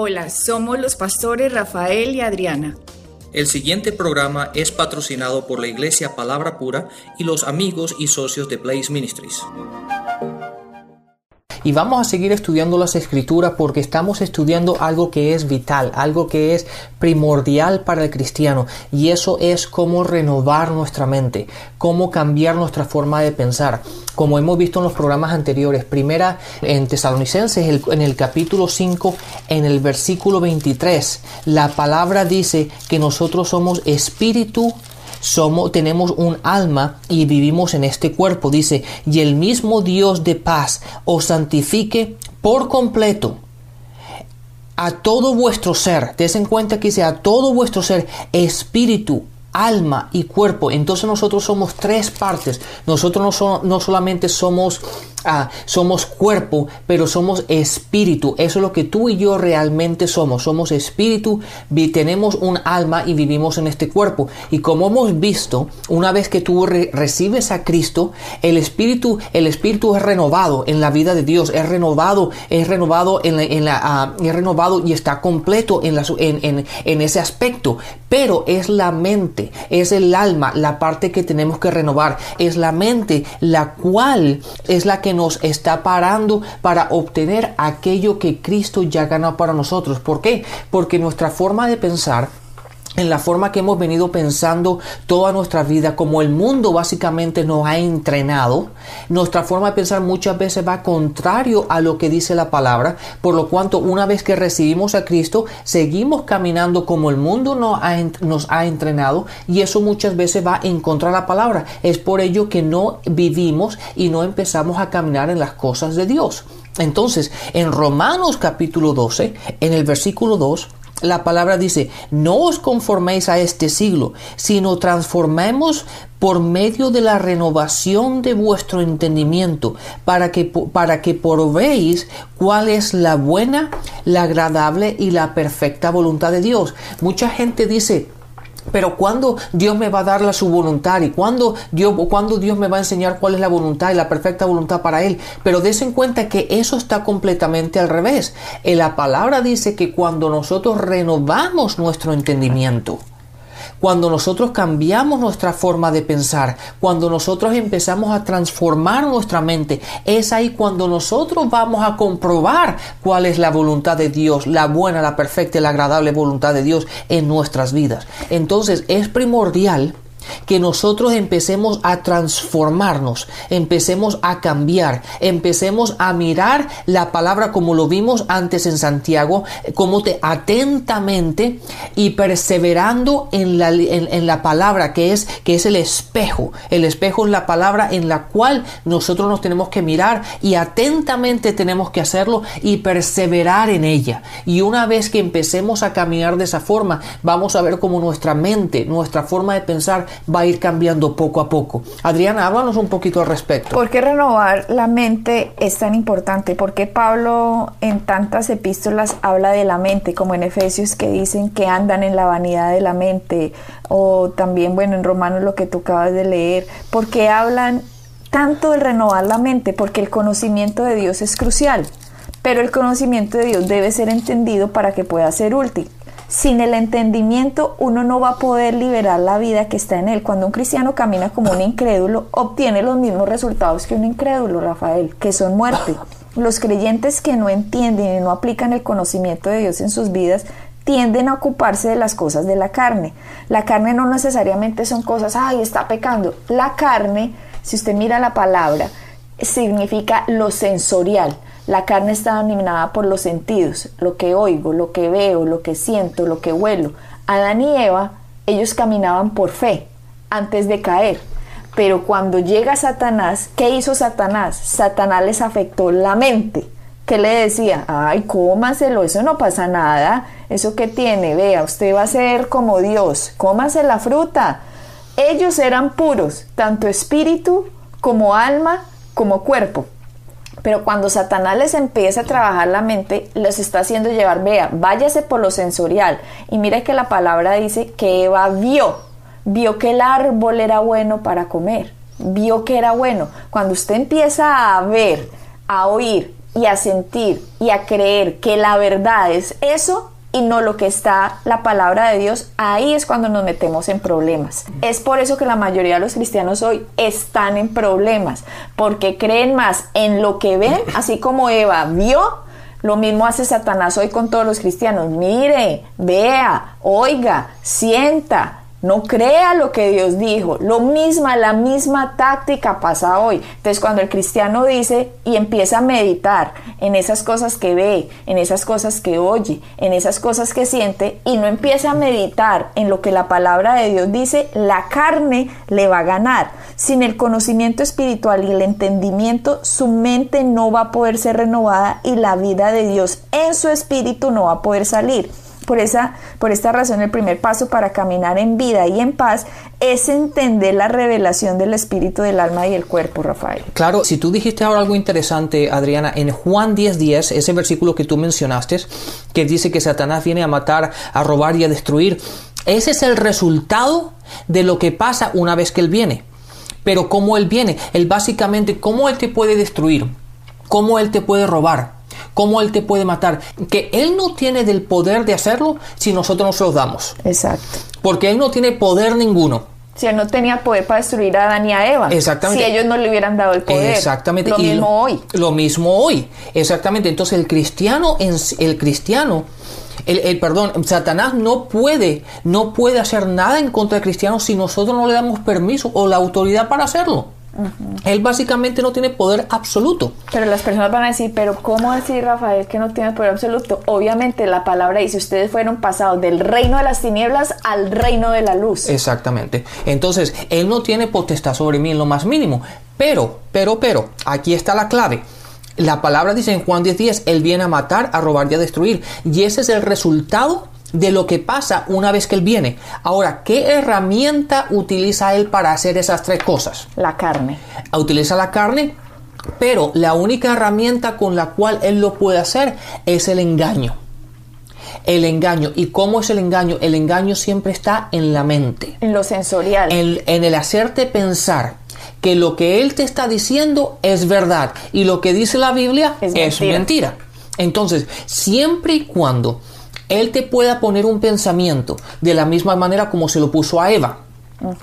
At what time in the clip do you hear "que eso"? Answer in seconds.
146.28-146.76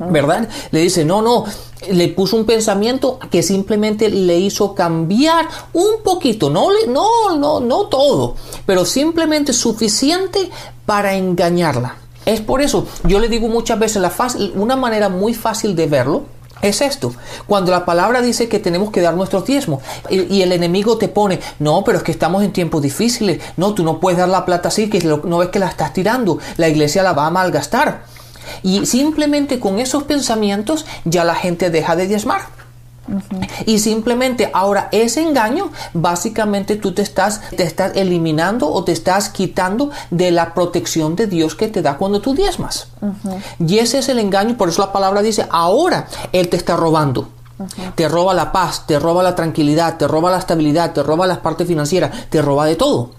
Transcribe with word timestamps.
¿Verdad? 0.10 0.48
Le 0.72 0.80
dice, 0.80 1.04
no, 1.04 1.22
no, 1.22 1.44
le 1.92 2.07
puso 2.07 2.38
un 2.38 2.45
pensamiento 2.45 3.19
que 3.30 3.44
simplemente 3.44 4.10
le 4.10 4.39
hizo 4.39 4.74
cambiar 4.74 5.48
un 5.74 6.01
poquito, 6.01 6.50
no, 6.50 6.69
no, 6.88 7.36
no, 7.36 7.60
no 7.60 7.88
todo, 7.88 8.36
pero 8.66 8.86
simplemente 8.86 9.51
suficiente 9.51 10.50
para 10.86 11.16
engañarla. 11.16 11.98
Es 12.25 12.39
por 12.39 12.62
eso, 12.62 12.88
yo 13.04 13.19
le 13.19 13.28
digo 13.28 13.50
muchas 13.50 13.78
veces, 13.78 14.01
la 14.01 14.13
una 14.56 14.78
manera 14.78 15.10
muy 15.10 15.33
fácil 15.33 15.75
de 15.75 15.88
verlo 15.88 16.24
es 16.67 16.81
esto. 16.81 17.13
Cuando 17.47 17.71
la 17.71 17.85
palabra 17.85 18.21
dice 18.21 18.47
que 18.47 18.59
tenemos 18.59 18.91
que 18.91 19.01
dar 19.01 19.15
nuestros 19.15 19.45
diezmos 19.45 19.81
y, 20.09 20.41
el 20.41 20.51
enemigo 20.51 20.97
te 20.97 21.07
pone, 21.07 21.39
no, 21.59 21.83
pero 21.83 21.97
es 21.97 22.03
que 22.03 22.12
estamos 22.12 22.44
en 22.44 22.53
tiempos 22.53 22.81
difíciles, 22.81 23.41
no, 23.57 23.73
tú 23.73 23.83
no 23.83 24.00
puedes 24.00 24.19
dar 24.19 24.29
la 24.29 24.45
plata 24.45 24.67
así, 24.67 24.89
que 24.89 25.00
no 25.00 25.38
ves 25.38 25.50
que 25.50 25.59
la 25.59 25.67
estás 25.67 25.94
tirando, 25.94 26.39
la 26.57 26.67
iglesia 26.67 27.03
la 27.03 27.13
va 27.13 27.25
a 27.27 27.31
malgastar. 27.31 28.03
Y 28.63 28.85
simplemente 28.85 29.59
con 29.59 29.79
esos 29.79 30.03
pensamientos 30.03 30.85
ya 31.03 31.23
la 31.23 31.35
gente 31.35 31.69
deja 31.69 31.95
de 31.95 32.07
diezmar. 32.07 32.55
Uh 33.07 33.13
-huh. 33.13 33.63
Y 33.66 33.80
simplemente 33.80 34.50
ahora 34.54 34.90
ese 34.92 35.22
engaño, 35.22 35.72
básicamente 35.94 36.75
tú 36.75 36.94
te 36.94 37.02
estás, 37.02 37.42
te 37.56 37.63
estás 37.63 37.96
eliminando 37.96 38.72
o 38.72 38.84
te 38.84 38.92
estás 38.92 39.30
quitando 39.30 39.92
de 40.10 40.31
la 40.31 40.54
protección 40.54 41.16
de 41.16 41.28
Dios 41.28 41.56
que 41.56 41.68
te 41.68 41.81
da 41.81 41.98
cuando 41.98 42.19
tú 42.22 42.34
diezmas. 42.34 42.88
Uh 43.02 43.07
-huh. 43.07 43.42
Y 43.68 43.80
ese 43.80 44.00
es 44.00 44.10
el 44.10 44.19
engaño, 44.19 44.57
por 44.57 44.69
eso 44.69 44.81
la 44.81 44.92
palabra 44.92 45.22
dice, 45.22 45.46
ahora 45.50 46.07
Él 46.31 46.50
te 46.50 46.57
está 46.57 46.75
robando. 46.75 47.30
Uh 47.57 47.66
-huh. 47.66 47.96
Te 47.96 48.07
roba 48.10 48.34
la 48.34 48.52
paz, 48.52 48.86
te 48.86 49.00
roba 49.00 49.24
la 49.24 49.36
tranquilidad, 49.36 49.98
te 49.98 50.07
roba 50.07 50.31
la 50.31 50.40
estabilidad, 50.40 50.94
te 50.94 51.04
roba 51.04 51.25
las 51.28 51.38
partes 51.40 51.68
financieras, 51.68 52.30
te 52.30 52.42
roba 52.42 52.66
de 52.66 52.75
todo. 52.75 53.12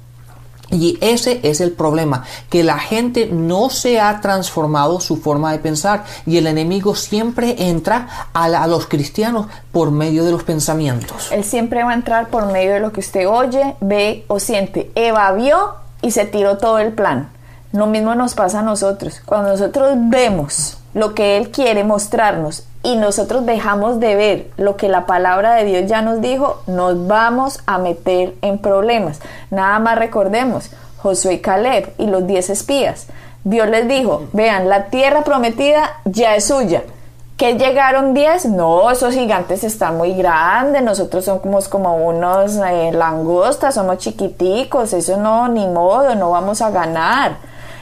Y 0.70 0.98
ese 1.00 1.40
es 1.44 1.60
el 1.60 1.72
problema, 1.72 2.24
que 2.50 2.64
la 2.64 2.78
gente 2.78 3.28
no 3.30 3.70
se 3.70 4.00
ha 4.00 4.20
transformado 4.20 5.00
su 5.00 5.16
forma 5.16 5.52
de 5.52 5.58
pensar 5.58 6.04
y 6.26 6.38
el 6.38 6.46
enemigo 6.48 6.96
siempre 6.96 7.68
entra 7.68 8.28
a, 8.32 8.66
los 8.66 8.86
cristianos 8.86 9.46
por 9.70 9.92
medio 9.92 10.24
de 10.24 10.32
los 10.32 10.42
pensamientos. 10.42 11.30
Él 11.30 11.44
siempre 11.44 11.84
va 11.84 11.92
a 11.92 11.94
entrar 11.94 12.28
por 12.28 12.50
medio 12.50 12.72
de 12.72 12.80
lo 12.80 12.92
que 12.92 13.00
usted 13.00 13.28
oye, 13.28 13.76
ve 13.80 14.24
o 14.26 14.40
siente. 14.40 14.90
Eva 14.96 15.30
vio 15.32 15.74
y 16.02 16.10
se 16.10 16.24
tiró 16.24 16.58
todo 16.58 16.78
el 16.78 16.92
plan. 16.92 17.30
Lo 17.72 17.86
mismo 17.86 18.14
nos 18.14 18.34
pasa 18.34 18.60
a 18.60 18.62
nosotros. 18.62 19.20
Cuando 19.24 19.50
nosotros 19.50 19.92
vemos 19.96 20.78
lo 20.94 21.14
que 21.14 21.36
Él 21.36 21.50
quiere 21.50 21.84
mostrarnos 21.84 22.64
y 22.86 22.94
nosotros 22.94 23.44
dejamos 23.44 23.98
de 23.98 24.14
ver 24.14 24.46
lo 24.58 24.76
que 24.76 24.88
la 24.88 25.06
palabra 25.06 25.54
de 25.54 25.64
Dios 25.64 25.86
ya 25.86 26.02
nos 26.02 26.20
dijo, 26.20 26.62
nos 26.68 27.08
vamos 27.08 27.58
a 27.66 27.78
meter 27.78 28.34
en 28.42 28.58
problemas. 28.58 29.18
Nada 29.50 29.80
más 29.80 29.98
recordemos, 29.98 30.70
Josué 30.98 31.34
y 31.34 31.38
Caleb 31.40 31.92
y 31.98 32.06
los 32.06 32.28
diez 32.28 32.48
espías. 32.48 33.08
Dios 33.42 33.68
les 33.68 33.88
dijo, 33.88 34.28
vean, 34.32 34.68
la 34.68 34.84
tierra 34.84 35.24
prometida 35.24 35.98
ya 36.04 36.36
es 36.36 36.44
suya. 36.44 36.84
¿Que 37.36 37.54
llegaron 37.54 38.14
10? 38.14 38.50
No, 38.50 38.88
esos 38.88 39.14
gigantes 39.14 39.64
están 39.64 39.96
muy 39.96 40.14
grandes, 40.14 40.80
nosotros 40.80 41.24
somos 41.24 41.68
como 41.68 41.96
unos 41.96 42.54
eh, 42.56 42.92
langostas, 42.92 43.74
somos 43.74 43.98
chiquiticos, 43.98 44.92
eso 44.92 45.16
no, 45.16 45.48
ni 45.48 45.66
modo, 45.66 46.14
no 46.14 46.30
vamos 46.30 46.62
a 46.62 46.70
ganar. 46.70 47.38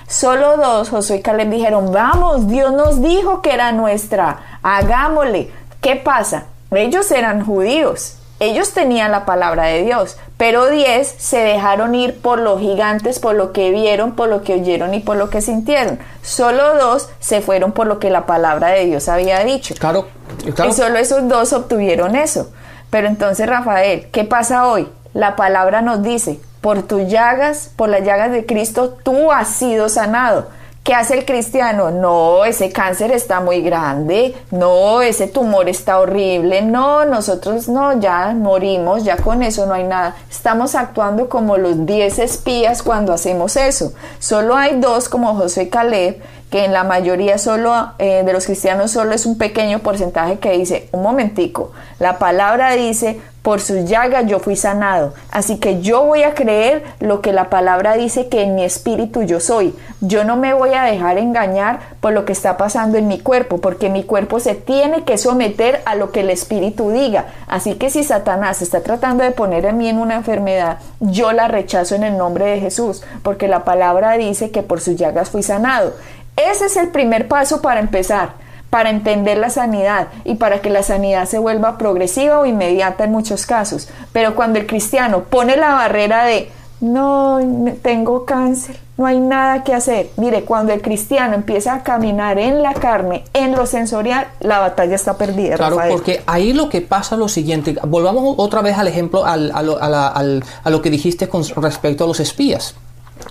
Solo 0.07 0.57
dos, 0.57 0.91
Josué 0.91 1.17
y 1.17 1.23
Caleb 1.23 1.51
dijeron, 1.51 1.93
vamos, 1.93 2.49
Dios 2.49 2.73
nos 2.73 3.03
dijo 3.03 3.43
que 3.43 3.53
era 3.53 3.73
nuestra, 3.73 4.59
hagámosle. 4.63 5.51
¿Qué 5.81 5.97
pasa? 5.97 6.45
Ellos 6.71 7.11
eran 7.11 7.45
judíos, 7.45 8.17
ellos 8.41 8.73
tenían 8.73 9.13
la 9.13 9.25
palabra 9.25 9.65
de 9.65 9.85
Dios, 9.85 10.17
pero 10.37 10.67
diez 10.67 11.15
se 11.19 11.39
dejaron 11.39 11.95
ir 11.95 12.21
por 12.21 12.41
los 12.41 12.61
gigantes, 12.61 13.19
por 13.21 13.35
lo 13.35 13.53
que 13.53 13.71
vieron, 13.71 14.17
por 14.17 14.29
lo 14.29 14.43
que 14.43 14.55
oyeron 14.55 14.93
y 14.93 15.01
por 15.01 15.17
lo 15.17 15.31
que 15.31 15.41
sintieron. 15.41 15.99
Solo 16.23 16.75
dos 16.75 17.09
se 17.21 17.41
fueron 17.41 17.73
por 17.73 17.87
lo 17.87 17.99
que 17.99 18.11
la 18.11 18.27
palabra 18.27 18.69
de 18.69 18.87
Dios 18.87 19.09
había 19.09 19.45
dicho. 19.45 19.75
Claro, 19.79 20.09
claro. 20.55 20.71
Y 20.71 20.75
solo 20.75 20.99
esos 20.99 21.29
dos 21.29 21.53
obtuvieron 21.53 22.17
eso. 22.17 22.51
Pero 22.91 23.07
entonces, 23.09 23.49
Rafael, 23.49 24.09
¿qué 24.11 24.25
pasa 24.25 24.67
hoy? 24.67 24.89
La 25.13 25.37
palabra 25.37 25.81
nos 25.81 26.03
dice, 26.03 26.41
por 26.65 26.83
tus 26.85 27.09
llagas, 27.09 27.71
por 27.77 27.91
las 27.91 28.05
llagas 28.05 28.33
de 28.33 28.47
Cristo, 28.47 28.97
tú 29.03 29.31
has 29.31 29.49
sido 29.49 29.91
sanado. 29.91 30.47
¿Qué 30.83 30.95
hace 30.95 31.19
el 31.19 31.27
cristiano? 31.27 31.91
No, 31.91 32.47
ese 32.47 32.73
cáncer 32.73 33.13
está 33.13 33.41
muy 33.41 33.61
grande, 33.61 34.35
no, 34.51 35.03
ese 35.03 35.27
tumor 35.27 35.69
está 35.69 35.99
horrible, 35.99 36.63
no, 36.63 37.05
nosotros 37.05 37.69
no, 37.69 38.01
ya 38.01 38.33
morimos, 38.35 39.05
ya 39.05 39.19
con 39.19 39.43
eso 39.43 39.67
no 39.67 39.75
hay 39.75 39.85
nada. 39.85 40.17
Estamos 40.31 40.75
actuando 40.75 41.29
como 41.29 41.59
los 41.59 41.85
10 41.85 42.19
espías 42.21 42.83
cuando 42.83 43.13
hacemos 43.13 43.57
eso. 43.57 43.93
Solo 44.19 44.57
hay 44.57 44.81
dos 44.81 45.11
como 45.11 45.35
José 45.35 45.65
y 45.65 45.69
Caleb, 45.69 46.23
que 46.55 46.65
en 46.65 46.73
la 46.73 46.85
mayoría 46.85 47.37
solo 47.37 47.75
eh, 47.99 48.23
de 48.25 48.33
los 48.33 48.47
cristianos 48.47 48.93
solo 48.93 49.13
es 49.13 49.27
un 49.27 49.37
pequeño 49.39 49.81
porcentaje 49.81 50.39
que 50.39 50.53
dice, 50.53 50.89
un 50.93 51.03
momentico, 51.03 51.73
la 51.99 52.21
palabra 52.21 52.71
dice, 52.77 53.21
por 53.43 53.61
sus 53.61 53.87
llagas 53.87 54.25
yo 54.27 54.39
fui 54.39 54.55
sanado. 54.55 55.15
Así 55.33 55.59
que 55.59 55.83
yo 55.83 56.05
voy 56.05 56.23
a 56.23 56.33
creer 56.33 56.85
lo 57.01 57.23
que 57.23 57.33
la 57.33 57.51
palabra 57.51 57.95
dice 57.95 58.29
que 58.29 58.43
en 58.43 58.55
mi 58.55 58.65
espíritu 58.65 59.23
yo 59.23 59.41
soy. 59.41 59.75
Yo 60.01 60.23
no 60.23 60.37
me 60.37 60.55
voy 60.55 60.75
a 60.75 60.85
dejar 60.85 61.19
engañar 61.19 61.81
por 62.01 62.13
lo 62.13 62.25
que 62.25 62.33
está 62.33 62.57
pasando 62.57 62.99
en 62.99 63.09
mi 63.09 63.19
cuerpo, 63.19 63.59
porque 63.59 63.91
mi 63.91 64.05
cuerpo 64.05 64.39
se 64.39 64.55
tiene 64.55 65.03
que 65.03 65.19
someter 65.19 65.83
a 65.85 65.95
lo 65.95 66.13
que 66.13 66.21
el 66.21 66.31
espíritu 66.31 66.91
diga. 66.91 67.27
Así 67.49 67.75
que 67.75 67.91
si 67.91 68.03
Satanás 68.05 68.63
está 68.63 68.81
tratando 68.81 69.25
de 69.25 69.33
poner 69.33 69.67
en 69.67 69.77
mí 69.77 69.89
en 69.89 69.99
una 69.99 70.15
enfermedad, 70.15 70.79
yo 71.01 71.33
la 71.33 71.49
rechazo 71.49 71.97
en 71.97 72.05
el 72.05 72.17
nombre 72.17 72.47
de 72.47 72.61
Jesús, 72.61 73.03
porque 73.23 73.49
la 73.49 73.65
palabra 73.65 74.13
dice 74.13 74.53
que 74.53 74.63
por 74.63 74.81
sus 74.81 74.97
llagas 74.97 75.29
fui 75.29 75.43
sanado. 75.43 75.93
Ese 76.37 76.67
es 76.67 76.77
el 76.77 76.89
primer 76.89 77.29
paso 77.29 77.63
para 77.63 77.81
empezar 77.81 78.45
para 78.75 78.91
entender 78.91 79.39
la 79.39 79.51
sanidad 79.51 80.09
y 80.25 80.35
para 80.35 80.61
que 80.61 80.69
la 80.69 80.83
sanidad 80.83 81.27
se 81.27 81.39
vuelva 81.39 81.79
progresiva 81.79 82.41
o 82.41 82.45
inmediata 82.45 83.05
en 83.05 83.13
muchos 83.13 83.47
casos. 83.47 83.89
Pero 84.13 84.35
cuando 84.35 84.59
el 84.59 84.67
cristiano 84.67 85.23
pone 85.31 85.57
la 85.57 85.75
barrera 85.75 86.25
de 86.25 86.51
no, 86.81 87.39
tengo 87.83 88.25
cáncer, 88.25 88.77
no 88.97 89.07
hay 89.07 89.21
nada 89.21 89.63
que 89.63 89.75
hacer. 89.75 90.11
Mire, 90.17 90.45
cuando 90.45 90.73
el 90.73 90.83
cristiano 90.83 91.35
empieza 91.35 91.73
a 91.73 91.83
caminar 91.85 92.39
en 92.41 92.65
la 92.65 92.75
carne, 92.75 93.23
en 93.33 93.53
lo 93.53 93.67
sensorial, 93.67 94.27
la 94.41 94.59
batalla 94.59 94.97
está 94.97 95.17
perdida. 95.17 95.57
Claro, 95.57 95.79
porque 95.89 96.25
ahí 96.27 96.53
lo 96.53 96.69
que 96.69 96.81
pasa 96.81 97.15
es 97.15 97.21
lo 97.21 97.29
siguiente. 97.29 97.77
Volvamos 97.87 98.35
otra 98.39 98.61
vez 98.61 98.77
al 98.77 98.89
ejemplo, 98.89 99.25
al, 99.25 99.53
a, 99.55 99.63
lo, 99.63 99.79
a, 99.81 100.71
lo 100.71 100.83
que 100.83 100.91
dijiste 100.91 101.29
con 101.29 101.45
respecto 101.63 102.03
a 102.03 102.07
los 102.09 102.19
espías. 102.19 102.75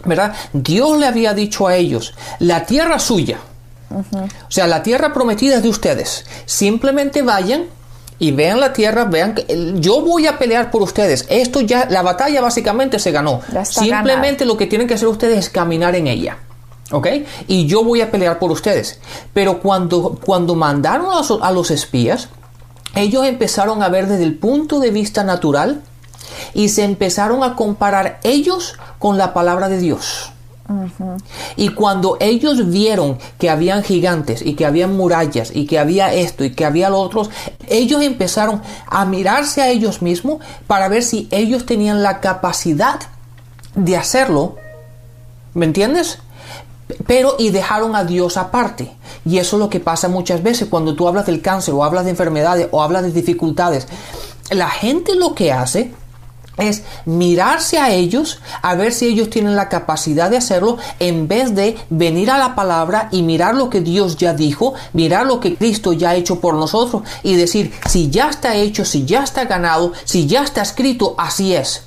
¿Verdad? 0.06 0.34
Dios 0.54 0.98
le 0.98 1.08
había 1.08 1.34
dicho 1.34 1.68
a 1.68 1.76
ellos, 1.76 2.14
la 2.40 2.66
tierra 2.66 3.00
suya, 3.00 3.40
o 3.94 4.52
sea, 4.52 4.68
la 4.68 4.82
tierra 4.84 5.14
prometida 5.14 5.58
es 5.58 5.64
de 5.64 5.70
ustedes. 5.70 6.26
Simplemente 6.46 7.22
vayan 7.22 7.66
y 8.20 8.32
vean 8.32 8.60
la 8.60 8.74
tierra, 8.74 9.06
vean 9.06 9.36
que 9.36 9.76
yo 9.80 10.02
voy 10.02 10.28
a 10.28 10.38
pelear 10.40 10.72
por 10.72 10.82
ustedes. 10.82 11.26
Esto 11.30 11.62
ya, 11.62 11.88
la 11.90 12.02
batalla 12.02 12.42
básicamente 12.42 13.00
se 13.00 13.12
ganó. 13.12 13.42
Simplemente 13.64 14.46
lo 14.46 14.58
que 14.58 14.68
tienen 14.68 14.88
que 14.88 14.96
hacer 14.96 15.08
ustedes 15.08 15.40
es 15.40 15.50
caminar 15.50 15.96
en 15.96 16.08
ella. 16.08 16.38
¿Ok? 16.92 17.08
Y 17.48 17.66
yo 17.66 17.84
voy 17.84 18.02
a 18.02 18.12
pelear 18.12 18.40
por 18.40 18.52
ustedes. 18.52 19.00
Pero 19.34 19.60
cuando, 19.60 20.20
cuando 20.24 20.54
mandaron 20.56 21.08
a 21.42 21.52
los 21.52 21.72
espías, 21.72 22.30
ellos 22.96 23.26
empezaron 23.26 23.82
a 23.82 23.90
ver 23.90 24.08
desde 24.08 24.24
el 24.24 24.38
punto 24.38 24.80
de 24.80 24.92
vista 24.92 25.24
natural 25.24 25.82
y 26.54 26.70
se 26.70 26.84
empezaron 26.84 27.44
a 27.44 27.56
comparar 27.56 28.20
ellos 28.24 28.76
con 29.00 29.18
la 29.18 29.34
palabra 29.34 29.70
de 29.70 29.80
Dios. 29.80 30.34
Y 31.58 31.70
cuando 31.70 32.18
ellos 32.20 32.70
vieron 32.70 33.18
que 33.38 33.50
habían 33.50 33.84
gigantes 33.84 34.42
y 34.42 34.56
que 34.56 34.66
había 34.66 34.88
murallas 34.88 35.52
y 35.54 35.66
que 35.66 35.78
había 35.78 36.14
esto 36.14 36.44
y 36.44 36.52
que 36.52 36.66
había 36.66 36.90
lo 36.90 37.00
otro, 37.00 37.28
ellos 37.68 38.02
empezaron 38.02 38.62
a 38.88 39.06
mirarse 39.06 39.62
a 39.62 39.70
ellos 39.70 40.02
mismos 40.02 40.44
para 40.66 40.88
ver 40.88 41.04
si 41.04 41.28
ellos 41.32 41.66
tenían 41.66 42.02
la 42.02 42.22
capacidad 42.22 43.02
de 43.76 43.98
hacerlo. 43.98 44.56
¿Me 45.54 45.66
entiendes? 45.66 46.20
Pero 47.08 47.36
y 47.38 47.50
dejaron 47.50 47.96
a 47.96 48.06
Dios 48.06 48.38
aparte. 48.38 48.96
Y 49.26 49.38
eso 49.40 49.58
es 49.58 49.60
lo 49.60 49.70
que 49.70 49.80
pasa 49.80 50.08
muchas 50.08 50.44
veces 50.44 50.70
cuando 50.70 50.96
tú 50.96 51.08
hablas 51.08 51.26
del 51.26 51.42
cáncer 51.42 51.74
o 51.74 51.84
hablas 51.84 52.06
de 52.06 52.12
enfermedades 52.12 52.70
o 52.72 52.82
hablas 52.82 53.04
de 53.04 53.12
dificultades. 53.12 53.88
La 54.50 54.70
gente 54.70 55.16
lo 55.16 55.36
que 55.36 55.52
hace 55.52 55.94
es 56.58 56.84
mirarse 57.06 57.80
a 57.80 57.92
ellos, 57.92 58.40
a 58.62 58.76
ver 58.76 58.94
si 58.94 59.08
ellos 59.08 59.30
tienen 59.30 59.56
la 59.56 59.70
capacidad 59.70 60.30
de 60.30 60.38
hacerlo, 60.38 60.78
en 61.00 61.28
vez 61.28 61.56
de 61.56 61.78
venir 61.90 62.30
a 62.32 62.38
la 62.38 62.56
palabra 62.56 63.10
y 63.12 63.24
mirar 63.24 63.56
lo 63.56 63.70
que 63.70 63.82
Dios 63.82 64.18
ya 64.18 64.34
dijo, 64.34 64.74
mirar 64.94 65.26
lo 65.26 65.40
que 65.40 65.56
Cristo 65.56 65.94
ya 65.94 66.12
ha 66.12 66.16
hecho 66.16 66.40
por 66.40 66.56
nosotros 66.56 67.04
y 67.24 67.36
decir, 67.36 67.74
si 67.90 68.10
ya 68.10 68.30
está 68.30 68.56
hecho, 68.56 68.86
si 68.86 69.06
ya 69.06 69.24
está 69.24 69.46
ganado, 69.46 69.94
si 70.04 70.28
ya 70.28 70.44
está 70.44 70.62
escrito, 70.62 71.16
así 71.18 71.56
es. 71.56 71.84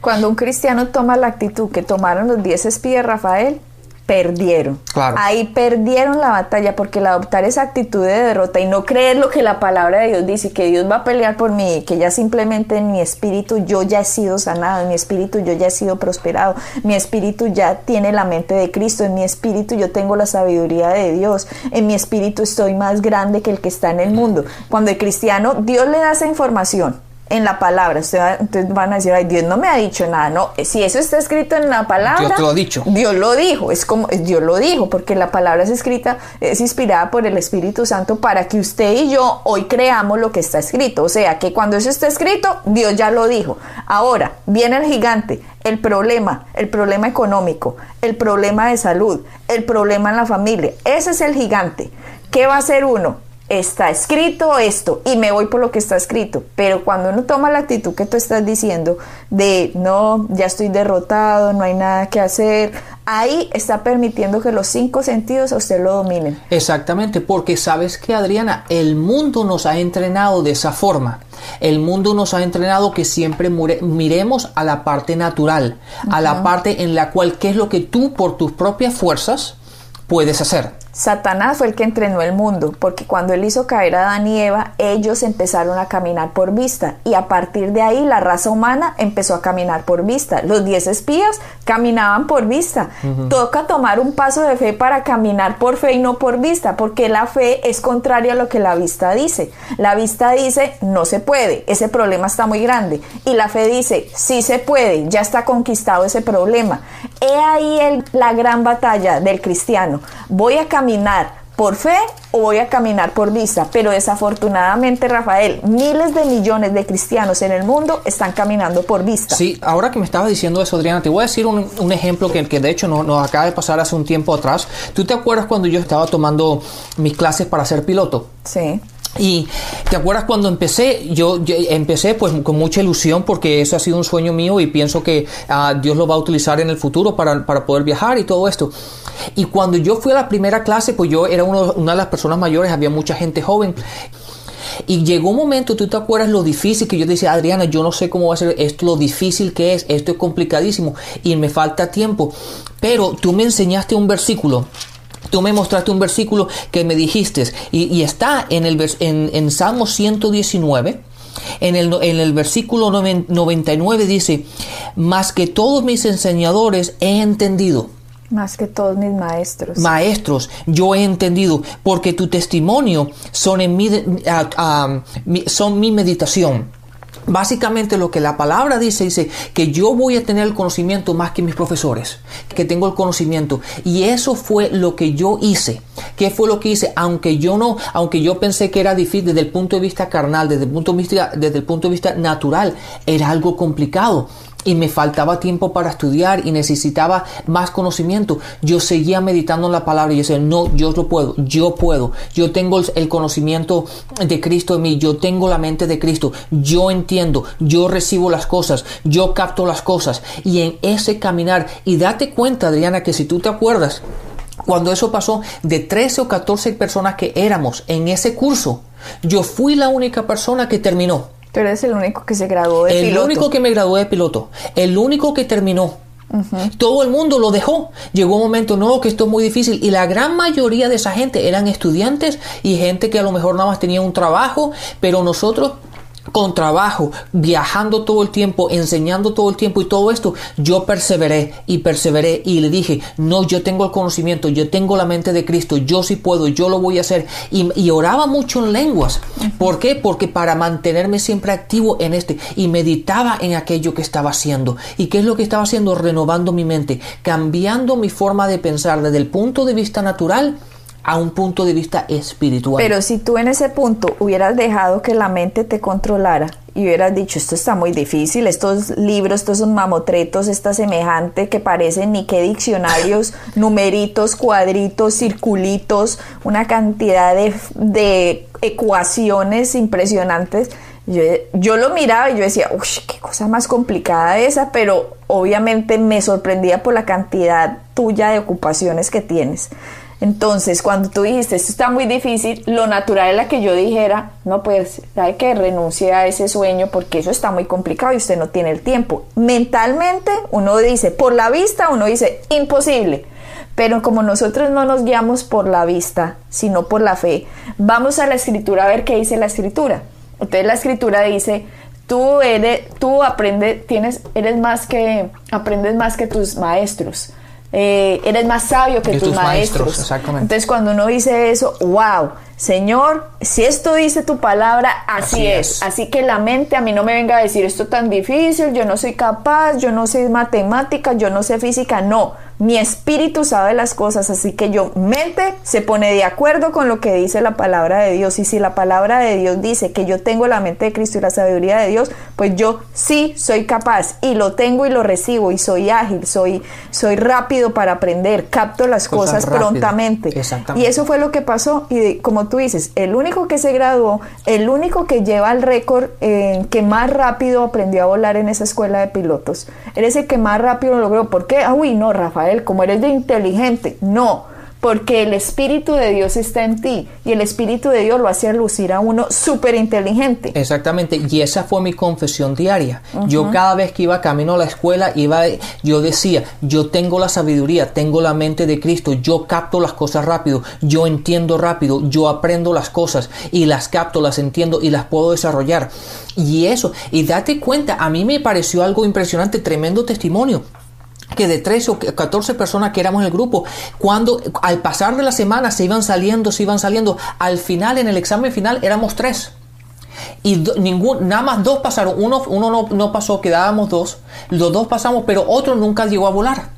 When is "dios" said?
10.08-10.26, 10.68-10.90, 21.12-21.46, 25.60-25.86, 29.24-29.44, 32.28-32.40, 32.86-33.14, 34.08-34.42, 42.64-42.96, 135.80-135.96, 338.12-338.38, 339.36-339.62, 341.88-342.10, 366.10-366.36, 368.02-368.20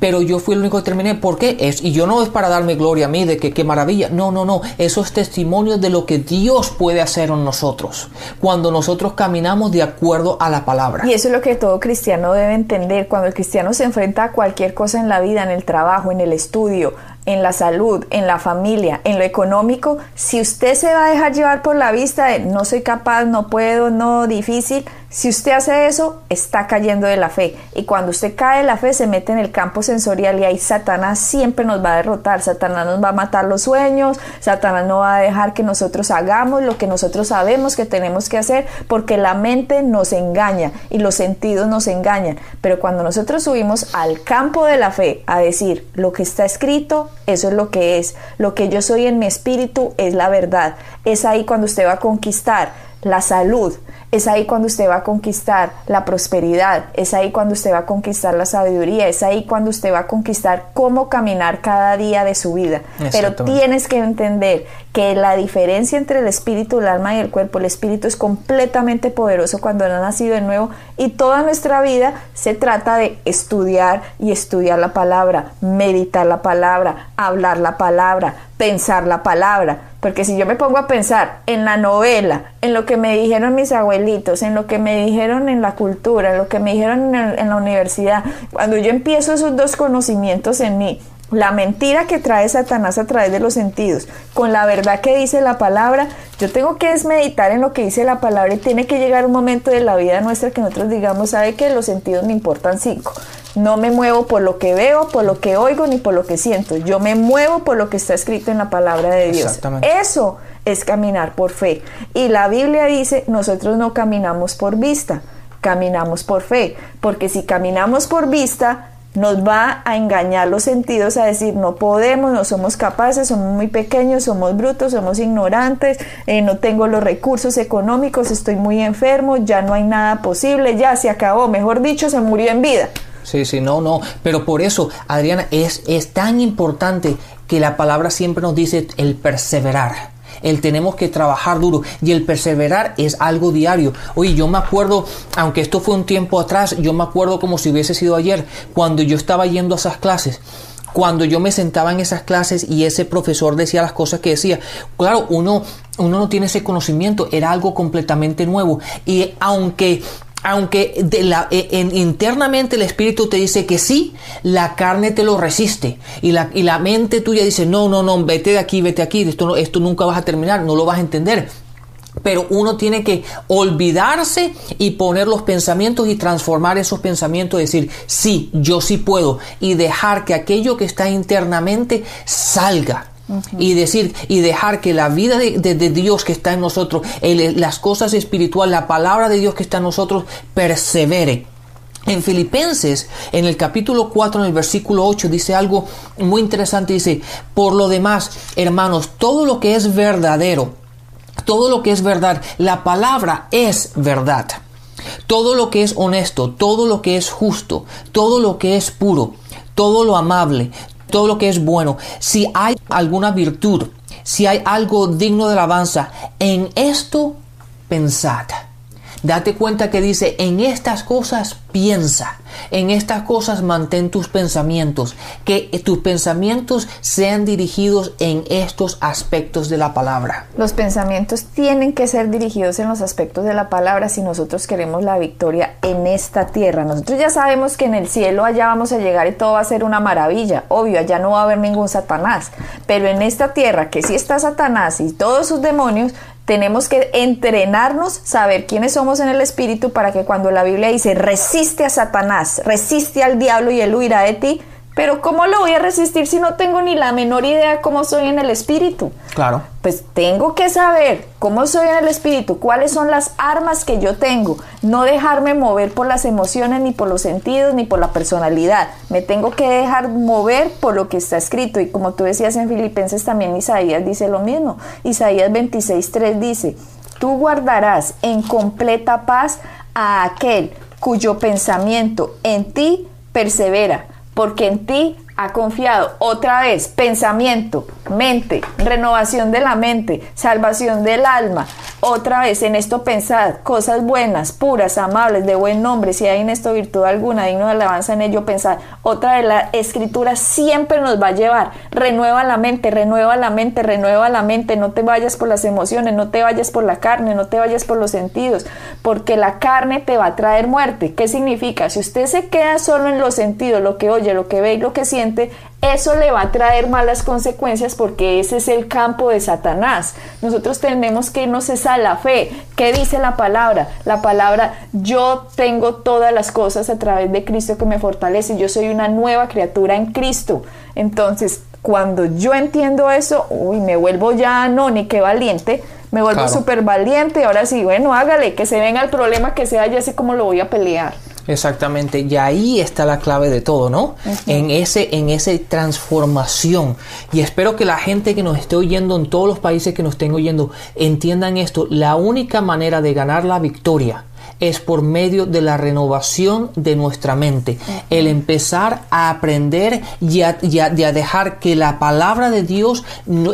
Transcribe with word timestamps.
pero 0.00 0.22
yo 0.22 0.38
fui 0.38 0.54
el 0.54 0.60
único 0.60 0.78
que 0.78 0.84
terminé. 0.84 1.14
¿Por 1.14 1.38
qué? 1.38 1.56
Es, 1.60 1.82
y 1.82 1.92
yo 1.92 2.06
no 2.06 2.22
es 2.22 2.28
para 2.28 2.48
darme 2.48 2.74
gloria 2.74 3.06
a 3.06 3.08
mí 3.08 3.24
de 3.24 3.36
que 3.36 3.52
qué 3.52 3.64
maravilla. 3.64 4.08
No, 4.10 4.30
no, 4.30 4.44
no. 4.44 4.60
Eso 4.78 5.00
es 5.00 5.12
testimonio 5.12 5.78
de 5.78 5.90
lo 5.90 6.06
que 6.06 6.18
Dios 6.18 6.70
puede 6.70 7.00
hacer 7.00 7.30
en 7.30 7.44
nosotros 7.44 8.08
cuando 8.40 8.70
nosotros 8.70 9.14
caminamos 9.14 9.72
de 9.72 9.82
acuerdo 9.82 10.36
a 10.40 10.50
la 10.50 10.64
palabra. 10.64 11.06
Y 11.06 11.12
eso 11.12 11.28
es 11.28 11.34
lo 11.34 11.40
que 11.40 11.54
todo 11.54 11.80
cristiano 11.80 12.32
debe 12.32 12.54
entender. 12.54 13.08
Cuando 13.08 13.28
el 13.28 13.34
cristiano 13.34 13.72
se 13.72 13.84
enfrenta 13.84 14.24
a 14.24 14.32
cualquier 14.32 14.74
cosa 14.74 15.00
en 15.00 15.08
la 15.08 15.20
vida, 15.20 15.42
en 15.42 15.50
el 15.50 15.64
trabajo, 15.64 16.12
en 16.12 16.20
el 16.20 16.32
estudio, 16.32 16.94
en 17.26 17.42
la 17.42 17.52
salud, 17.52 18.04
en 18.10 18.26
la 18.26 18.38
familia, 18.38 19.00
en 19.04 19.18
lo 19.18 19.24
económico, 19.24 19.98
si 20.14 20.40
usted 20.40 20.74
se 20.74 20.92
va 20.92 21.06
a 21.06 21.10
dejar 21.10 21.32
llevar 21.34 21.62
por 21.62 21.76
la 21.76 21.90
vista 21.92 22.26
de 22.26 22.38
no 22.40 22.64
soy 22.64 22.82
capaz, 22.82 23.24
no 23.24 23.48
puedo, 23.48 23.90
no 23.90 24.26
difícil, 24.28 24.84
Si 25.08 25.28
usted 25.28 25.52
hace 25.52 25.86
eso, 25.86 26.22
está 26.28 26.66
cayendo 26.66 27.06
de 27.06 27.16
la 27.16 27.28
fe. 27.28 27.56
Y 27.74 27.84
cuando 27.84 28.10
usted 28.10 28.34
cae 28.34 28.58
de 28.58 28.64
la 28.64 28.76
fe, 28.76 28.92
se 28.92 29.06
mete 29.06 29.32
en 29.32 29.38
el 29.38 29.52
campo 29.52 29.82
sensorial 29.82 30.40
y 30.40 30.44
ahí 30.44 30.58
Satanás 30.58 31.20
siempre 31.20 31.64
nos 31.64 31.82
va 31.82 31.94
a 31.94 31.96
derrotar. 31.96 32.42
Satanás 32.42 32.86
nos 32.86 33.02
va 33.02 33.10
a 33.10 33.12
matar 33.12 33.44
los 33.44 33.62
sueños, 33.62 34.18
Satanás 34.40 34.84
no 34.86 34.98
va 34.98 35.16
a 35.16 35.20
dejar 35.20 35.54
que 35.54 35.62
nosotros 35.62 36.10
hagamos 36.10 36.62
lo 36.62 36.76
que 36.76 36.88
nosotros 36.88 37.28
sabemos 37.28 37.76
que 37.76 37.86
tenemos 37.86 38.28
que 38.28 38.38
hacer, 38.38 38.66
porque 38.88 39.16
la 39.16 39.34
mente 39.34 39.84
nos 39.84 40.12
engaña 40.12 40.72
y 40.90 40.98
los 40.98 41.14
sentidos 41.14 41.68
nos 41.68 41.86
engañan. 41.86 42.38
Pero 42.60 42.80
cuando 42.80 43.04
nosotros 43.04 43.44
subimos 43.44 43.94
al 43.94 44.22
campo 44.24 44.64
de 44.64 44.76
la 44.76 44.90
fe 44.90 45.22
a 45.26 45.38
decir 45.38 45.88
lo 45.94 46.12
que 46.12 46.24
está 46.24 46.44
escrito, 46.44 47.10
eso 47.26 47.48
es 47.48 47.54
lo 47.54 47.70
que 47.70 47.98
es. 47.98 48.16
Lo 48.38 48.54
que 48.54 48.68
yo 48.68 48.82
soy 48.82 49.06
en 49.06 49.20
mi 49.20 49.26
espíritu 49.26 49.94
es 49.98 50.14
la 50.14 50.28
verdad. 50.28 50.74
Es 51.04 51.24
ahí 51.24 51.44
cuando 51.44 51.66
usted 51.66 51.86
va 51.86 51.92
a 51.92 52.00
conquistar 52.00 52.72
la 53.02 53.20
salud, 53.20 53.74
es 54.12 54.28
ahí 54.28 54.46
cuando 54.46 54.66
usted 54.66 54.88
va 54.88 54.96
a 54.96 55.02
conquistar 55.02 55.72
la 55.86 56.04
prosperidad, 56.04 56.86
es 56.94 57.14
ahí 57.14 57.32
cuando 57.32 57.54
usted 57.54 57.72
va 57.72 57.78
a 57.78 57.86
conquistar 57.86 58.34
la 58.34 58.46
sabiduría, 58.46 59.08
es 59.08 59.22
ahí 59.22 59.44
cuando 59.44 59.70
usted 59.70 59.92
va 59.92 60.00
a 60.00 60.06
conquistar 60.06 60.66
cómo 60.74 61.08
caminar 61.08 61.60
cada 61.60 61.96
día 61.96 62.24
de 62.24 62.34
su 62.34 62.54
vida. 62.54 62.82
Pero 63.12 63.34
tienes 63.34 63.88
que 63.88 63.98
entender 63.98 64.66
que 64.92 65.14
la 65.14 65.36
diferencia 65.36 65.98
entre 65.98 66.20
el 66.20 66.26
espíritu, 66.26 66.80
el 66.80 66.88
alma 66.88 67.14
y 67.14 67.18
el 67.18 67.30
cuerpo, 67.30 67.58
el 67.58 67.66
espíritu 67.66 68.06
es 68.06 68.16
completamente 68.16 69.10
poderoso 69.10 69.60
cuando 69.60 69.84
ha 69.84 69.88
nacido 69.88 70.34
de 70.34 70.40
nuevo 70.40 70.70
y 70.96 71.10
toda 71.10 71.42
nuestra 71.42 71.82
vida 71.82 72.14
se 72.34 72.54
trata 72.54 72.96
de 72.96 73.18
estudiar 73.24 74.02
y 74.18 74.32
estudiar 74.32 74.78
la 74.78 74.92
palabra, 74.92 75.52
meditar 75.60 76.26
la 76.26 76.42
palabra, 76.42 77.08
hablar 77.16 77.58
la 77.58 77.76
palabra, 77.76 78.34
pensar 78.56 79.06
la 79.06 79.22
palabra. 79.22 79.78
Porque 80.00 80.24
si 80.24 80.36
yo 80.36 80.46
me 80.46 80.56
pongo 80.56 80.78
a 80.78 80.86
pensar 80.86 81.40
en 81.46 81.64
la 81.64 81.76
novela, 81.76 82.52
en 82.60 82.74
lo 82.74 82.86
que 82.86 82.96
me 82.96 83.16
dijeron 83.16 83.54
mis 83.54 83.72
abuelitos, 83.72 84.42
en 84.42 84.54
lo 84.54 84.66
que 84.66 84.78
me 84.78 85.04
dijeron 85.04 85.48
en 85.48 85.62
la 85.62 85.74
cultura, 85.74 86.32
en 86.32 86.38
lo 86.38 86.48
que 86.48 86.60
me 86.60 86.72
dijeron 86.72 87.14
en, 87.14 87.48
la 87.48 87.56
universidad, 87.56 88.24
cuando 88.52 88.76
yo 88.76 88.90
empiezo 88.90 89.32
esos 89.32 89.56
dos 89.56 89.76
conocimientos 89.76 90.60
en 90.60 90.78
mí, 90.78 91.00
la 91.32 91.50
mentira 91.50 92.06
que 92.06 92.18
trae 92.18 92.48
Satanás 92.48 92.98
a 92.98 93.06
través 93.06 93.32
de 93.32 93.40
los 93.40 93.54
sentidos, 93.54 94.06
con 94.32 94.52
la 94.52 94.64
verdad 94.64 95.00
que 95.00 95.16
dice 95.16 95.40
la 95.40 95.58
palabra, 95.58 96.06
yo 96.38 96.52
tengo 96.52 96.76
que 96.76 96.92
desmeditar 96.92 97.50
en 97.50 97.60
lo 97.60 97.72
que 97.72 97.82
dice 97.82 98.04
la 98.04 98.20
palabra 98.20 98.54
y 98.54 98.58
tiene 98.58 98.86
que 98.86 99.00
llegar 99.00 99.26
un 99.26 99.32
momento 99.32 99.72
de 99.72 99.80
la 99.80 99.96
vida 99.96 100.20
nuestra 100.20 100.52
que 100.52 100.60
nosotros 100.60 100.88
digamos, 100.88 101.30
sabe 101.30 101.56
que 101.56 101.70
los 101.70 101.86
sentidos 101.86 102.24
me 102.24 102.32
importan 102.32 102.78
cinco. 102.78 103.12
No 103.56 103.78
me 103.78 103.90
muevo 103.90 104.26
por 104.26 104.42
lo 104.42 104.58
que 104.58 104.74
veo, 104.74 105.08
por 105.08 105.24
lo 105.24 105.40
que 105.40 105.56
oigo, 105.56 105.86
ni 105.86 105.96
por 105.96 106.14
lo 106.14 106.26
que 106.26 106.36
siento. 106.36 106.76
Yo 106.76 107.00
me 107.00 107.14
muevo 107.14 107.60
por 107.60 107.76
lo 107.76 107.88
que 107.88 107.96
está 107.96 108.14
escrito 108.14 108.50
en 108.50 108.58
la 108.58 108.70
palabra 108.70 109.10
de 109.10 109.32
Dios. 109.32 109.58
Eso 109.82 110.36
es 110.66 110.84
caminar 110.84 111.34
por 111.34 111.50
fe. 111.50 111.82
Y 112.12 112.28
la 112.28 112.48
Biblia 112.48 112.84
dice, 112.84 113.24
nosotros 113.28 113.78
no 113.78 113.94
caminamos 113.94 114.54
por 114.54 114.76
vista, 114.76 115.22
caminamos 115.62 116.22
por 116.22 116.42
fe. 116.42 116.76
Porque 117.00 117.30
si 117.30 117.44
caminamos 117.44 118.06
por 118.06 118.28
vista, 118.28 118.90
nos 119.16 119.46
va 119.46 119.80
a 119.84 119.96
engañar 119.96 120.48
los 120.48 120.64
sentidos 120.64 121.16
a 121.16 121.24
decir 121.24 121.54
no 121.54 121.76
podemos, 121.76 122.32
no 122.32 122.44
somos 122.44 122.76
capaces, 122.76 123.28
somos 123.28 123.54
muy 123.54 123.68
pequeños, 123.68 124.24
somos 124.24 124.56
brutos, 124.56 124.92
somos 124.92 125.18
ignorantes, 125.18 125.98
eh, 126.26 126.42
no 126.42 126.58
tengo 126.58 126.86
los 126.86 127.02
recursos 127.02 127.56
económicos, 127.56 128.30
estoy 128.30 128.56
muy 128.56 128.82
enfermo, 128.82 129.38
ya 129.38 129.62
no 129.62 129.72
hay 129.72 129.84
nada 129.84 130.20
posible, 130.20 130.76
ya 130.76 130.94
se 130.96 131.08
acabó, 131.08 131.48
mejor 131.48 131.80
dicho, 131.80 132.10
se 132.10 132.20
murió 132.20 132.50
en 132.50 132.60
vida. 132.60 132.90
Sí, 133.26 133.44
sí, 133.44 133.60
no, 133.60 133.80
no. 133.80 134.00
Pero 134.22 134.44
por 134.44 134.62
eso, 134.62 134.88
Adriana, 135.08 135.48
es, 135.50 135.82
es 135.88 136.12
tan 136.12 136.40
importante 136.40 137.16
que 137.48 137.58
la 137.58 137.76
palabra 137.76 138.10
siempre 138.10 138.40
nos 138.40 138.54
dice 138.54 138.86
el 138.98 139.16
perseverar. 139.16 140.14
El 140.42 140.60
tenemos 140.60 140.94
que 140.94 141.08
trabajar 141.08 141.58
duro 141.58 141.82
y 142.00 142.12
el 142.12 142.22
perseverar 142.24 142.94
es 142.98 143.16
algo 143.18 143.50
diario. 143.50 143.92
Oye, 144.14 144.34
yo 144.34 144.46
me 144.46 144.58
acuerdo, 144.58 145.06
aunque 145.36 145.60
esto 145.60 145.80
fue 145.80 145.96
un 145.96 146.04
tiempo 146.04 146.38
atrás, 146.38 146.76
yo 146.78 146.92
me 146.92 147.02
acuerdo 147.02 147.40
como 147.40 147.58
si 147.58 147.70
hubiese 147.70 147.94
sido 147.94 148.14
ayer, 148.14 148.46
cuando 148.72 149.02
yo 149.02 149.16
estaba 149.16 149.44
yendo 149.46 149.74
a 149.74 149.78
esas 149.78 149.96
clases 149.96 150.40
cuando 150.92 151.26
yo 151.26 151.40
me 151.40 151.52
sentaba 151.52 151.92
en 151.92 152.00
esas 152.00 152.22
clases 152.22 152.64
y 152.66 152.84
ese 152.84 153.04
profesor 153.04 153.54
decía 153.54 153.82
las 153.82 153.92
cosas 153.92 154.20
que 154.20 154.30
decía, 154.30 154.60
claro, 154.96 155.26
uno, 155.28 155.62
uno 155.98 156.18
no 156.18 156.30
tiene 156.30 156.46
ese 156.46 156.64
conocimiento, 156.64 157.28
era 157.32 157.50
algo 157.50 157.74
completamente 157.74 158.46
nuevo. 158.46 158.80
Y 159.04 159.34
aunque 159.38 160.02
aunque 160.46 160.94
de 161.02 161.24
la, 161.24 161.48
e, 161.50 161.68
en, 161.72 161.94
internamente 161.96 162.76
el 162.76 162.82
espíritu 162.82 163.28
te 163.28 163.36
dice 163.36 163.66
que 163.66 163.78
sí, 163.78 164.14
la 164.44 164.76
carne 164.76 165.10
te 165.10 165.24
lo 165.24 165.36
resiste 165.36 165.98
y 166.22 166.30
la, 166.30 166.50
y 166.54 166.62
la 166.62 166.78
mente 166.78 167.20
tuya 167.20 167.44
dice, 167.44 167.66
no, 167.66 167.88
no, 167.88 168.04
no, 168.04 168.24
vete 168.24 168.50
de 168.50 168.58
aquí, 168.58 168.80
vete 168.80 169.02
aquí, 169.02 169.22
esto, 169.22 169.56
esto 169.56 169.80
nunca 169.80 170.04
vas 170.04 170.18
a 170.18 170.22
terminar, 170.22 170.62
no 170.62 170.76
lo 170.76 170.84
vas 170.84 170.98
a 170.98 171.00
entender. 171.00 171.48
Pero 172.22 172.46
uno 172.48 172.76
tiene 172.76 173.02
que 173.02 173.24
olvidarse 173.48 174.54
y 174.78 174.92
poner 174.92 175.26
los 175.26 175.42
pensamientos 175.42 176.06
y 176.06 176.14
transformar 176.14 176.78
esos 176.78 177.00
pensamientos, 177.00 177.58
decir, 177.58 177.90
sí, 178.06 178.48
yo 178.52 178.80
sí 178.80 178.98
puedo, 178.98 179.40
y 179.58 179.74
dejar 179.74 180.24
que 180.24 180.32
aquello 180.32 180.76
que 180.76 180.84
está 180.84 181.10
internamente 181.10 182.04
salga 182.24 183.15
y 183.58 183.74
decir 183.74 184.14
y 184.28 184.40
dejar 184.40 184.80
que 184.80 184.94
la 184.94 185.08
vida 185.08 185.38
de, 185.38 185.90
Dios 185.90 186.24
que 186.24 186.32
está 186.32 186.52
en 186.52 186.60
nosotros, 186.60 187.06
las 187.22 187.78
cosas 187.78 188.14
espirituales, 188.14 188.70
la 188.70 188.86
palabra 188.86 189.28
de 189.28 189.38
Dios 189.38 189.54
que 189.54 189.62
está 189.62 189.78
en 189.78 189.84
nosotros, 189.84 190.24
persevere. 190.54 191.46
En 192.06 192.22
Filipenses, 192.22 193.08
en 193.32 193.46
el 193.46 193.56
capítulo 193.56 194.10
4, 194.10 194.40
en 194.40 194.46
el 194.46 194.52
versículo 194.52 195.04
8, 195.06 195.28
dice 195.28 195.56
algo 195.56 195.86
muy 196.18 196.40
interesante. 196.40 196.92
Dice, 196.92 197.20
por 197.52 197.74
lo 197.74 197.88
demás, 197.88 198.30
hermanos, 198.54 199.10
todo 199.18 199.44
lo 199.44 199.58
que 199.58 199.74
es 199.74 199.92
verdadero, 199.96 200.74
todo 201.44 201.68
lo 201.68 201.82
que 201.82 201.90
es 201.90 202.02
verdad, 202.02 202.40
la 202.58 202.84
palabra 202.84 203.48
es 203.50 203.90
verdad. 203.96 204.46
Todo 205.26 205.56
lo 205.56 205.68
que 205.70 205.82
es 205.82 205.94
honesto, 205.96 206.50
todo 206.50 206.86
lo 206.86 207.02
que 207.02 207.16
es 207.16 207.30
justo, 207.30 207.84
todo 208.12 208.38
lo 208.38 208.58
que 208.58 208.76
es 208.76 208.92
puro, 208.92 209.34
todo 209.74 210.04
lo 210.04 210.16
amable, 210.16 210.70
todo 211.10 211.26
lo 211.26 211.38
que 211.38 211.48
es 211.48 211.64
bueno, 211.64 211.96
si 212.18 212.50
hay 212.54 212.76
alguna 212.88 213.30
virtud, 213.30 213.88
si 214.22 214.46
hay 214.46 214.62
algo 214.64 215.06
digno 215.06 215.46
de 215.46 215.52
alabanza, 215.54 216.10
en 216.38 216.68
esto 216.74 217.36
pensad. 217.88 218.46
Date 219.26 219.56
cuenta 219.56 219.90
que 219.90 220.00
dice, 220.00 220.36
en 220.38 220.60
estas 220.60 221.02
cosas 221.02 221.56
piensa, 221.72 222.38
en 222.70 222.90
estas 222.90 223.22
cosas 223.22 223.60
mantén 223.60 224.08
tus 224.08 224.28
pensamientos, 224.28 225.16
que 225.44 225.68
tus 225.84 225.98
pensamientos 225.98 226.86
sean 227.00 227.44
dirigidos 227.44 228.12
en 228.20 228.44
estos 228.50 228.98
aspectos 229.00 229.68
de 229.68 229.78
la 229.78 229.94
palabra. 229.94 230.46
Los 230.56 230.72
pensamientos 230.72 231.42
tienen 231.42 231.92
que 231.92 232.06
ser 232.06 232.30
dirigidos 232.30 232.78
en 232.78 232.88
los 232.88 233.00
aspectos 233.00 233.44
de 233.44 233.52
la 233.52 233.68
palabra 233.68 234.08
si 234.08 234.22
nosotros 234.22 234.68
queremos 234.68 235.02
la 235.02 235.18
victoria 235.18 235.74
en 235.82 236.06
esta 236.06 236.46
tierra. 236.46 236.84
Nosotros 236.84 237.18
ya 237.18 237.30
sabemos 237.30 237.76
que 237.76 237.86
en 237.86 237.96
el 237.96 238.06
cielo 238.06 238.44
allá 238.44 238.68
vamos 238.68 238.92
a 238.92 238.98
llegar 238.98 239.26
y 239.26 239.32
todo 239.32 239.54
va 239.54 239.60
a 239.60 239.64
ser 239.64 239.82
una 239.82 239.98
maravilla, 239.98 240.66
obvio, 240.68 241.00
allá 241.00 241.18
no 241.18 241.32
va 241.32 241.40
a 241.40 241.42
haber 241.42 241.58
ningún 241.58 241.88
Satanás, 241.88 242.52
pero 242.86 243.08
en 243.08 243.22
esta 243.22 243.54
tierra 243.54 243.90
que 243.90 244.04
sí 244.04 244.14
está 244.14 244.38
Satanás 244.38 245.00
y 245.00 245.12
todos 245.12 245.48
sus 245.48 245.62
demonios, 245.62 246.12
tenemos 246.46 246.88
que 246.88 247.10
entrenarnos, 247.12 248.20
saber 248.24 248.66
quiénes 248.66 248.92
somos 248.94 249.20
en 249.20 249.28
el 249.28 249.40
espíritu 249.40 249.92
para 249.92 250.12
que 250.12 250.24
cuando 250.24 250.50
la 250.52 250.62
Biblia 250.62 250.88
dice 250.88 251.14
resiste 251.14 251.84
a 251.84 251.90
Satanás, 251.90 252.62
resiste 252.64 253.22
al 253.22 253.38
diablo 253.38 253.72
y 253.72 253.80
él 253.80 253.94
huirá 253.94 254.22
de 254.22 254.34
ti, 254.34 254.62
pero 254.96 255.20
¿cómo 255.20 255.44
lo 255.44 255.60
voy 255.60 255.72
a 255.72 255.78
resistir 255.78 256.26
si 256.26 256.40
no 256.40 256.54
tengo 256.54 256.80
ni 256.80 256.94
la 256.94 257.12
menor 257.12 257.44
idea 257.44 257.82
cómo 257.82 258.02
soy 258.02 258.28
en 258.28 258.38
el 258.38 258.48
espíritu? 258.48 259.12
Claro. 259.34 259.60
Pues 259.82 260.02
tengo 260.14 260.54
que 260.54 260.70
saber 260.70 261.28
cómo 261.38 261.66
soy 261.66 261.86
en 261.86 261.96
el 261.96 262.08
espíritu, 262.08 262.58
cuáles 262.58 262.92
son 262.92 263.10
las 263.10 263.32
armas 263.36 263.84
que 263.84 264.00
yo 264.00 264.16
tengo, 264.16 264.56
no 264.80 265.02
dejarme 265.02 265.52
mover 265.52 265.92
por 265.92 266.06
las 266.06 266.24
emociones, 266.24 266.80
ni 266.80 266.92
por 266.92 267.08
los 267.08 267.20
sentidos, 267.20 267.74
ni 267.74 267.84
por 267.84 267.98
la 267.98 268.14
personalidad. 268.14 268.88
Me 269.10 269.20
tengo 269.20 269.50
que 269.50 269.68
dejar 269.68 270.08
mover 270.08 270.70
por 270.80 270.94
lo 270.94 271.10
que 271.10 271.18
está 271.18 271.36
escrito. 271.36 271.78
Y 271.78 271.90
como 271.90 272.14
tú 272.14 272.24
decías 272.24 272.56
en 272.56 272.66
Filipenses, 272.66 273.22
también 273.22 273.54
Isaías 273.54 274.02
dice 274.02 274.28
lo 274.28 274.38
mismo. 274.38 274.78
Isaías 275.04 275.50
26.3 275.50 276.38
dice, 276.38 276.74
tú 277.18 277.36
guardarás 277.36 278.14
en 278.22 278.40
completa 278.40 279.26
paz 279.26 279.58
a 279.92 280.24
aquel 280.24 280.72
cuyo 281.00 281.38
pensamiento 281.38 282.34
en 282.42 282.72
ti 282.72 283.06
persevera 283.34 284.15
porque 284.36 284.66
en 284.66 284.84
ti 284.84 285.16
ha 285.38 285.54
confiado. 285.54 286.12
Otra 286.18 286.60
vez, 286.60 286.88
pensamiento, 286.88 287.86
mente, 288.10 288.60
renovación 288.76 289.50
de 289.50 289.60
la 289.60 289.74
mente, 289.74 290.22
salvación 290.34 291.04
del 291.04 291.24
alma. 291.24 291.66
Otra 292.00 292.40
vez, 292.40 292.62
en 292.62 292.76
esto 292.76 293.02
pensad, 293.04 293.56
cosas 293.62 294.02
buenas, 294.02 294.52
puras, 294.52 294.98
amables, 294.98 295.46
de 295.46 295.54
buen 295.54 295.82
nombre, 295.82 296.12
si 296.12 296.26
hay 296.26 296.42
en 296.42 296.50
esto 296.50 296.74
virtud 296.74 297.04
alguna, 297.04 297.46
digno 297.46 297.64
de 297.64 297.72
alabanza 297.72 298.12
en 298.12 298.20
ello, 298.20 298.44
pensad. 298.44 298.78
Otra 299.02 299.36
vez, 299.36 299.46
la 299.46 299.70
escritura 299.72 300.36
siempre 300.36 301.00
nos 301.00 301.20
va 301.20 301.28
a 301.28 301.32
llevar. 301.32 301.72
Renueva 301.90 302.44
la 302.44 302.58
mente, 302.58 302.90
renueva 302.90 303.36
la 303.36 303.48
mente, 303.48 303.82
renueva 303.82 304.28
la 304.28 304.42
mente. 304.42 304.76
No 304.76 304.92
te 304.92 305.00
vayas 305.00 305.36
por 305.36 305.48
las 305.48 305.64
emociones, 305.64 306.12
no 306.12 306.28
te 306.28 306.42
vayas 306.42 306.70
por 306.70 306.84
la 306.84 306.96
carne, 306.96 307.34
no 307.34 307.46
te 307.46 307.58
vayas 307.58 307.84
por 307.84 307.96
los 307.96 308.10
sentidos, 308.10 308.66
porque 309.06 309.36
la 309.36 309.60
carne 309.60 310.00
te 310.00 310.16
va 310.16 310.26
a 310.26 310.34
traer 310.34 310.66
muerte. 310.66 311.14
¿Qué 311.14 311.28
significa? 311.28 311.88
Si 311.90 312.00
usted 312.00 312.26
se 312.26 312.48
queda 312.48 312.80
solo 312.80 313.08
en 313.08 313.20
los 313.20 313.36
sentidos, 313.36 313.80
lo 313.80 313.98
que 313.98 314.10
oye, 314.10 314.34
lo 314.34 314.48
que 314.48 314.60
ve 314.60 314.74
y 314.74 314.78
lo 314.78 314.92
que 314.92 315.04
siente, 315.04 315.52
eso 315.80 316.16
le 316.16 316.32
va 316.32 316.40
a 316.40 316.50
traer 316.50 316.88
malas 316.88 317.22
consecuencias 317.22 317.94
porque 317.94 318.40
ese 318.40 318.56
es 318.56 318.66
el 318.66 318.88
campo 318.88 319.28
de 319.28 319.38
Satanás. 319.38 320.16
Nosotros 320.42 320.80
tenemos 320.80 321.30
que 321.30 321.44
irnos 321.44 321.70
a 321.86 321.98
la 321.98 322.16
fe. 322.16 322.50
¿Qué 322.74 322.92
dice 322.92 323.20
la 323.20 323.36
palabra? 323.36 323.90
La 324.04 324.22
palabra, 324.22 324.74
yo 324.92 325.46
tengo 325.54 325.94
todas 325.94 326.32
las 326.32 326.50
cosas 326.50 326.90
a 326.90 326.98
través 326.98 327.30
de 327.30 327.44
Cristo 327.44 327.78
que 327.78 327.84
me 327.84 328.00
fortalece. 328.00 328.58
Yo 328.58 328.68
soy 328.68 328.88
una 328.88 329.06
nueva 329.06 329.46
criatura 329.46 329.94
en 329.94 330.06
Cristo. 330.06 330.64
Entonces, 330.96 331.62
cuando 331.80 332.24
yo 332.24 332.54
entiendo 332.54 333.08
eso, 333.12 333.46
uy, 333.50 333.78
me 333.78 333.94
vuelvo 333.94 334.32
ya, 334.32 334.66
no, 334.66 334.90
ni 334.90 335.06
qué 335.06 335.20
valiente, 335.20 335.84
me 336.16 336.22
vuelvo 336.22 336.48
súper 336.48 336.80
valiente. 336.80 337.44
Ahora 337.44 337.66
sí, 337.66 337.84
bueno, 337.84 338.14
hágale, 338.14 338.54
que 338.54 338.64
se 338.64 338.80
venga 338.80 339.02
el 339.02 339.10
problema, 339.10 339.52
que 339.52 339.66
sea 339.66 339.86
ya 339.86 340.00
sé 340.00 340.14
cómo 340.14 340.32
lo 340.32 340.46
voy 340.46 340.60
a 340.60 340.70
pelear. 340.70 341.12
Exactamente, 341.46 342.20
y 342.20 342.36
ahí 342.36 342.80
está 342.80 343.04
la 343.04 343.18
clave 343.18 343.50
de 343.50 343.60
todo, 343.60 343.90
¿no? 343.90 344.16
En 344.46 344.70
ese, 344.70 345.10
en 345.12 345.28
esa 345.28 345.52
transformación. 345.68 346.96
Y 347.34 347.40
espero 347.40 347.76
que 347.76 347.84
la 347.84 347.98
gente 347.98 348.34
que 348.34 348.42
nos 348.42 348.58
esté 348.58 348.76
oyendo 348.76 349.14
en 349.14 349.28
todos 349.28 349.46
los 349.46 349.58
países 349.58 349.92
que 349.92 350.02
nos 350.02 350.14
estén 350.14 350.32
oyendo 350.32 350.70
entiendan 350.94 351.58
esto. 351.58 351.86
La 351.90 352.16
única 352.16 352.62
manera 352.62 353.02
de 353.02 353.12
ganar 353.12 353.44
la 353.44 353.58
victoria 353.58 354.24
es 354.60 354.80
por 354.80 355.02
medio 355.02 355.46
de 355.46 355.60
la 355.60 355.76
renovación 355.76 356.70
de 356.76 356.96
nuestra 356.96 357.36
mente. 357.36 357.78
El 358.10 358.26
empezar 358.26 359.02
a 359.10 359.30
aprender 359.30 360.02
y 360.20 360.42
a, 360.42 360.52
dejar 360.52 361.58
que 361.58 361.76
la 361.76 361.98
palabra 361.98 362.50
de 362.50 362.62
Dios 362.62 363.04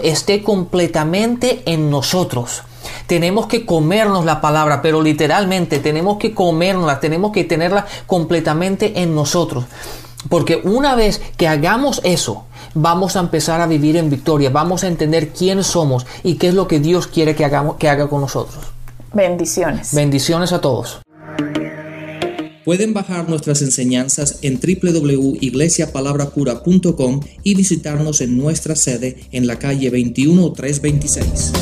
esté 0.03 0.43
completamente 0.43 1.63
en 1.67 1.91
nosotros. 1.91 2.63
Tenemos 3.07 3.47
que 3.47 3.67
comernos 3.67 4.25
la 4.25 4.41
palabra, 4.41 4.83
pero 4.83 5.03
literalmente 5.03 5.79
tenemos 5.79 6.19
que 6.19 6.35
comernosla, 6.35 7.01
tenemos 7.01 7.33
que 7.33 7.45
tenerla 7.45 7.87
completamente 8.07 9.03
en 9.03 9.15
nosotros. 9.15 9.65
Porque 10.29 10.61
una 10.65 10.95
vez 10.95 11.21
que 11.37 11.49
hagamos 11.49 12.01
eso, 12.05 12.45
vamos 12.75 13.17
a 13.17 13.21
empezar 13.21 13.61
a 13.61 13.67
vivir 13.67 13.97
en 13.97 14.09
victoria, 14.09 14.51
vamos 14.51 14.85
a 14.85 14.89
entender 14.89 15.33
quién 15.33 15.65
somos 15.65 16.07
y 16.23 16.37
qué 16.37 16.49
es 16.49 16.55
lo 16.55 16.69
que 16.69 16.79
Dios 16.79 17.07
quiere 17.07 17.35
que, 17.35 17.45
hagamos, 17.45 17.77
que 17.77 17.89
haga 17.89 18.09
con 18.09 18.21
nosotros. 18.21 18.72
Bendiciones. 19.15 19.95
Bendiciones 19.95 20.53
a 20.53 20.61
todos. 20.61 21.01
Pueden 22.65 22.95
bajar 22.95 23.29
nuestras 23.29 23.61
enseñanzas 23.63 24.39
en 24.43 24.61
www.iglesiapalabrapura.com 24.61 27.21
y 27.43 27.57
visitarnos 27.57 28.21
en 28.21 28.39
nuestra 28.39 28.77
sede 28.77 29.17
en 29.33 29.49
la 29.49 29.59
calle 29.59 29.91
21326. 29.91 31.53